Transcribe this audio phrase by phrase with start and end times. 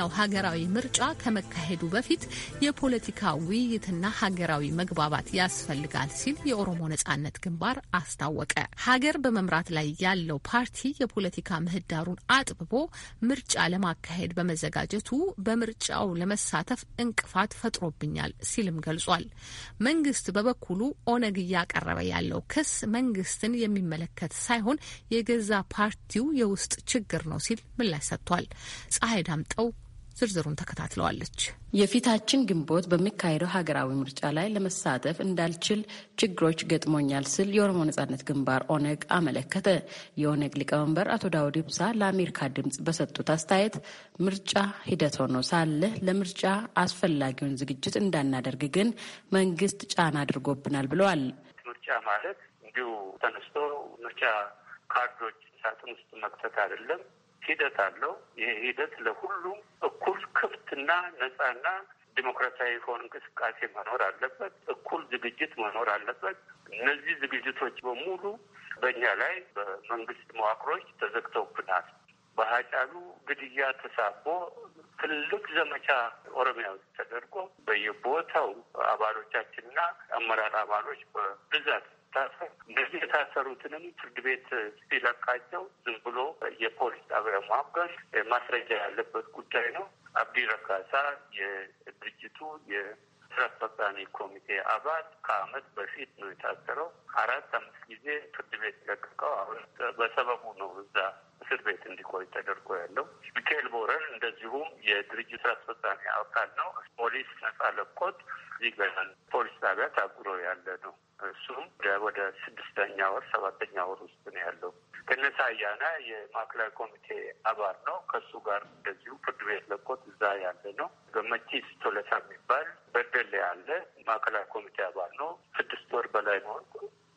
[0.00, 2.22] ስድስተኛው ሀገራዊ ምርጫ ከመካሄዱ በፊት
[2.64, 10.92] የፖለቲካ ውይይትና ሀገራዊ መግባባት ያስፈልጋል ሲል የኦሮሞ ነጻነት ግንባር አስታወቀ። ሀገር በመምራት ላይ ያለው ፓርቲ
[11.02, 12.72] የፖለቲካ ምህዳሩን አጥብቦ
[13.30, 15.10] ምርጫ ለማካሄድ በመዘጋጀቱ
[15.46, 19.26] በምርጫው ለመሳተፍ እንቅፋት ፈጥሮብኛል ሲልም ገልጿል።
[19.86, 20.80] መንግስት በበኩሉ
[21.12, 24.82] ኦነግ እያቀረበ ያለው ክስ መንግስትን የሚመለከት ሳይሆን
[25.14, 28.48] የገዛ ፓርቲው የውስጥ ችግር ነው ሲል ምላሽ ሰጥቷል።
[28.96, 29.68] ፀሐይ ዳምጠው
[30.20, 31.38] ዝርዝሩን ተከታትለዋለች።
[31.74, 35.80] የፊታችን ግንቦት በሚካሄደው ሀገራዊ ምርጫ ላይ ለመሳተፍ እንዳልችል
[36.20, 39.68] ችግሮች ገጥሞኛል ስል የኦሮሞ ነጻነት ግንባር ኦነግ አመለከተ።
[40.22, 43.76] የኦነግ ሊቀመንበር አቶ ዳውድ ኢብሳ ለአሜሪካ ድምጽ በሰጡት አስተያየት
[44.26, 44.54] ምርጫ
[44.88, 46.44] ሂደት ሆኖ ሳለ ለምርጫ
[46.82, 48.90] አስፈላጊውን ዝግጅት እንዳናደርግ ግን
[49.32, 51.22] መንግስት ጫና አድርጎብናል ብለዋል።
[51.70, 52.88] ምርጫ ማለት እንዲሁ
[53.22, 53.56] ተነስቶ
[54.02, 54.22] ምርጫ
[54.92, 57.00] ካርዶች ሳጥን ውስጥ መክተት አይደለም።
[57.50, 61.66] ሂደት አለው። ይህ ሂደት ለሁሉም እኩል ክፍትና ነጻና
[62.16, 66.38] ዲሞክራሲያዊ የሆነ እንቅስቃሴ መኖር አለበት። እኩል ዝግጅት መኖር አለበት።
[66.72, 68.22] እነዚህ ዝግጅቶች በሙሉ
[68.82, 71.86] በእኛ ላይ በመንግስት መዋቅሮች ተዘግተውብናል።
[72.36, 72.92] በሀጫሉ
[73.28, 74.26] ግድያ ተሳቦ
[74.98, 75.88] ትልቅ ዘመቻ
[76.40, 77.34] ኦሮሚያ ውስጥ ተደርጎ
[77.66, 78.48] በየቦታው
[78.90, 79.78] አባሎቻችንና
[80.18, 84.48] አመራር አባሎች በብዛት እንደዚህ የታሰሩትንም ፍርድ ቤት
[84.82, 86.18] ሲለቃቸው ዝም ብሎ
[86.62, 87.92] የፖሊስ ጣቢያ ማገዝ
[88.30, 89.84] ማስረጃ ያለበት ጉዳይ ነው።
[90.20, 90.92] አብዲ ረካሳ
[91.38, 92.38] የድርጅቱ
[92.72, 96.88] የስራ አስፈጻሚ ኮሚቴ አባል ከአመት በፊት ነው የታሰረው።
[97.22, 99.60] አራት አምስት ጊዜ ፍርድ ቤት ለቅቀው አሁን
[99.98, 100.96] በሰበቡ ነው እዛ
[101.42, 103.04] እስር ቤት እንዲቆይ ተደርጎ ያለው።
[103.36, 108.18] ሚካኤል ቦረን እንደዚሁም የድርጅት ስራ አስፈጻሚ አካል ነው። ፖሊስ ነጻ ለቆት
[108.54, 109.86] እዚህ ገናን ፖሊስ ጣቢያ
[113.70, 114.70] ሰባተኛ ወር ውስጥ ነው ያለው።
[115.08, 117.06] ከነሳ አያና የማዕከላዊ ኮሚቴ
[117.50, 123.32] አባል ነው። ከእሱ ጋር እንደዚሁ ፍርድ ቤት ለቆት እዛ ያለ ነው። ገመቺስ ቶለሳ የሚባል በደሌ
[123.40, 123.68] ያለ
[124.08, 126.56] ማዕከላዊ ኮሚቴ አባል ነው። ስድስት ወር በላይ ነው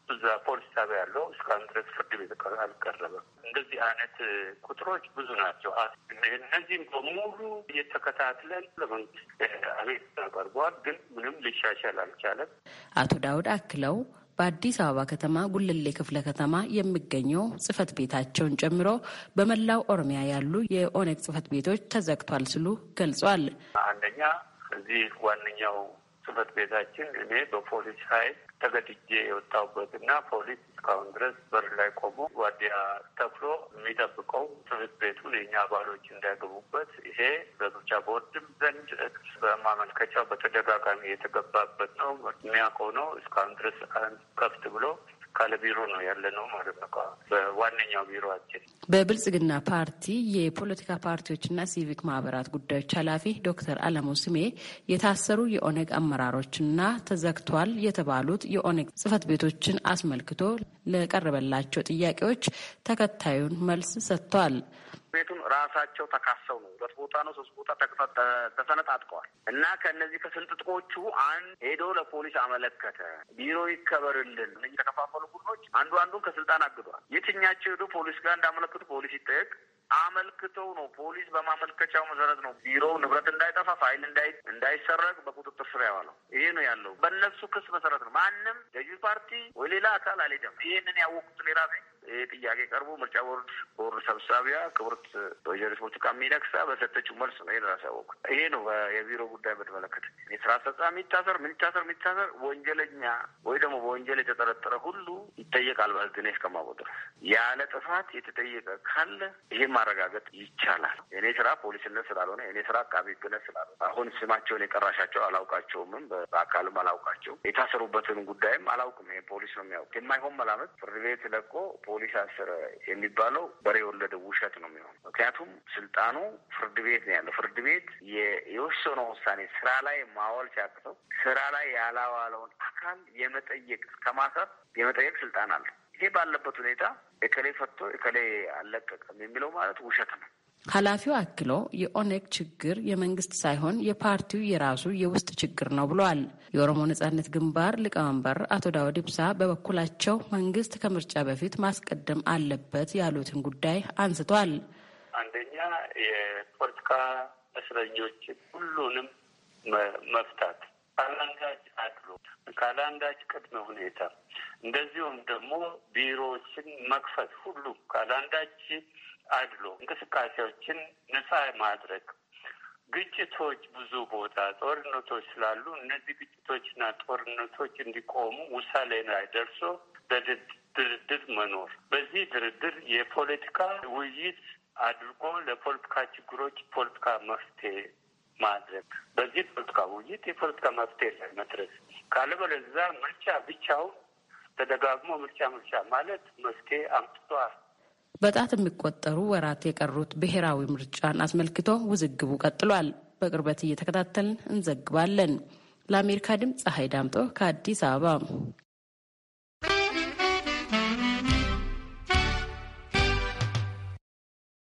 [0.09, 2.31] እዛ ፖሊስ ጣቢያ ያለው እስካሁን ድረስ ፍርድ ቤት
[2.63, 4.16] አልቀረበም። እንደዚህ አይነት
[4.67, 5.72] ቁጥሮች ብዙ ናቸው።
[6.38, 7.39] እነዚህም በሙሉ
[7.73, 9.29] እየተከታትለን ለመንግስት
[9.75, 12.51] አቤት ቀርበዋል፣ ግን ምንም ሊሻሻል አልቻለም።
[12.95, 13.97] አቶ ዳውድ አክለው
[14.38, 18.89] በአዲስ አበባ ከተማ ጉልሌ ክፍለ ከተማ የሚገኘው ጽህፈት ቤታቸውን ጨምሮ
[19.38, 22.66] በመላው ኦሮሚያ ያሉ የኦነግ ጽህፈት ቤቶች ተዘግቷል ሲሉ
[22.99, 23.44] ገልጿል።
[23.83, 24.21] አንደኛ
[24.77, 25.77] እዚህ ዋነኛው
[26.25, 32.74] ጽህፈት ቤታችን እኔ በፖሊስ ኃይል ተገድጄ የወጣሁበት እና ፖሊስ እስካሁን ድረስ በር ላይ ቆሞ ዋዲያ
[33.19, 37.19] ተክሎ የሚጠብቀው ጽህፈት ቤቱን የኛ አባሎች እንዳይገቡበት ይሄ
[37.59, 38.90] በምርጫ ቦርድም ዘንድ
[39.44, 42.12] በማመልከቻው በተደጋጋሚ የተገባበት ነው።
[42.44, 43.79] የሚያውቀው ነው። እስካሁን ድረስ
[44.40, 44.85] ከፍት ብሎ
[45.35, 46.89] ካለ ቢሮ ነው ያለ ነው ማለት ነው።
[47.31, 50.05] በዋነኛው ቢሮችን በብልጽግና ፓርቲ
[50.35, 54.38] የፖለቲካ ፓርቲዎችና ሲቪክ ማህበራት ጉዳዮች ኃላፊ ዶክተር አለሙ ስሜ
[54.91, 56.79] የታሰሩ የኦነግ አመራሮችና
[57.09, 60.41] ተዘግቷል የተባሉት የኦነግ ጽህፈት ቤቶችን አስመልክቶ
[60.94, 62.44] ለቀረበላቸው ጥያቄዎች
[62.89, 64.57] ተከታዩን መልስ ሰጥተዋል።
[65.13, 67.69] ቤቱን ራሳቸው ተካሰው ነው ሁለት ቦታ ነው ሶስት ቦታ
[68.57, 70.94] ተሰነጣጥቀዋል። እና ከእነዚህ ከስንጥጥቆቹ
[71.25, 73.00] አንድ ሄዶ ለፖሊስ አመለከተ።
[73.38, 79.51] ቢሮ ይከበርልን። የተከፋፈሉ ቡድኖች አንዱ አንዱን ከስልጣን አግዷል። የትኛቸው ሄዶ ፖሊስ ጋር እንዳመለክቱ ፖሊስ ይጠየቅ
[79.91, 84.03] አመልክተው ነው ፖሊስ በማመልከቻው መሰረት ነው ቢሮው ንብረት እንዳይጠፋ ፋይል
[84.51, 89.69] እንዳይሰረቅ በቁጥጥር ስር ያዋለው። ይሄ ነው ያለው። በእነሱ ክስ መሰረት ነው። ማንም ገዢ ፓርቲ ወይ
[89.74, 91.75] ሌላ አካል አልሄደም። ይህንን ያወቁትን የራሴ
[92.07, 95.07] ይህ ጥያቄ ቀርቦ ምርጫ ቦርድ ቦርድ ሰብሳቢያ ክብርት
[95.47, 98.61] ወይዘሮ ብርቱካን ሚደቅሳ በሰጠችው መልስ ነው ይህን ያወቁት። ይሄ ነው
[98.95, 103.03] የቢሮ ጉዳይ በተመለከተ የስራ አስፈጻሚ የሚታሰር የሚታሰር የሚታሰር ወንጀለኛ
[103.45, 105.07] ወይ ደግሞ በወንጀል የተጠረጠረ ሁሉ
[105.41, 106.97] ይጠየቃል። በህግ እኔ እስከማውቀው ድረስ
[107.29, 109.19] ያለ ጥፋት የተጠየቀ ካለ
[109.53, 115.23] ይህም ማረጋገጥ ይቻላል። የእኔ ስራ ፖሊስነት ስላልሆነ የእኔ ስራ አቃቢ ህግነት ስላልሆነ አሁን ስማቸውን የጠራሻቸው
[115.27, 121.53] አላውቃቸውምም፣ በአካልም አላውቃቸው የታሰሩበትን ጉዳይም አላውቅም። ይሄ ፖሊስ ነው የሚያውቅ። የማይሆን መላመት ፍርድ ቤት ለቆ
[121.93, 122.49] ፖሊስ አስረ
[122.88, 126.15] የሚባለው በሬ የወለደ ውሸት ነው የሚሆን። ምክንያቱም ስልጣኑ
[126.56, 127.88] ፍርድ ቤት ነው ያለው። ፍርድ ቤት
[128.51, 135.73] የወሰነው ውሳኔ ስራ ላይ ማዋል ሲያቅተው ስራ ላይ ያላዋለውን አካል የመጠየቅ ከማሰር የመጠየቅ ስልጣን አለው።
[135.95, 136.83] ይሄ ባለበት ሁኔታ
[137.23, 138.18] እከሌ ፈቶ እከሌ
[138.56, 140.29] አልለቀቀም የሚለው ማለት ውሸት ነው።
[140.65, 146.21] ኃላፊው አክሎ የኦነግ ችግር የመንግስት ሳይሆን የፓርቲው የራሱ የውስጥ ችግር ነው ብለዋል።
[146.54, 153.80] የኦሮሞ ነጻነት ግንባር ሊቀመንበር አቶ ዳውድ ኢብሳ በበኩላቸው መንግስት ከምርጫ በፊት ማስቀደም አለበት ያሉትን ጉዳይ
[154.04, 154.54] አንስቷል።
[155.21, 155.57] አንደኛ
[156.06, 156.92] የፖለቲካ
[157.62, 159.09] እስረኞችን ሁሉንም
[160.16, 160.62] መፍታት
[160.98, 162.07] ካላንዳች አድሎ
[162.59, 164.00] ካላንዳች ቅድመ ሁኔታ
[164.66, 165.51] እንደዚሁም ደግሞ
[165.95, 167.63] ቢሮዎችን መክፈት ሁሉ
[167.94, 168.59] ካላንዳች
[169.33, 170.80] አድሎ እንቅስቃሴዎችን
[171.13, 171.31] ነጻ
[171.62, 172.06] ማድረግ።
[172.95, 179.62] ግጭቶች ብዙ ቦታ ጦርነቶች ስላሉ እነዚህ ግጭቶችና ጦርነቶች እንዲቆሙ ውሳኔ ላይ ደርሶ
[180.09, 180.91] በድርድር
[181.38, 183.59] መኖር። በዚህ ድርድር የፖለቲካ
[183.95, 184.41] ውይይት
[184.81, 187.74] አድርጎ ለፖለቲካ ችግሮች ፖለቲካ መፍትሄ
[188.39, 188.88] ማድረግ።
[189.18, 191.74] በዚህ ፖለቲካ ውይይት የፖለቲካ መፍትሄ ላይ መድረስ።
[192.12, 193.94] ካለበለዛ ምርጫ ብቻውን
[194.57, 197.53] ተደጋግሞ ምርጫ ምርጫ ማለት መፍትሄ አምጥቷል።
[198.23, 202.89] በጣት የሚቆጠሩ ወራት የቀሩት ብሔራዊ ምርጫን አስመልክቶ ውዝግቡ ቀጥሏል።
[203.21, 205.33] በቅርበት እየተከታተልን እንዘግባለን።
[205.89, 208.13] ለአሜሪካ ድምፅ ፀሐይ ዳምጦ ከአዲስ አበባ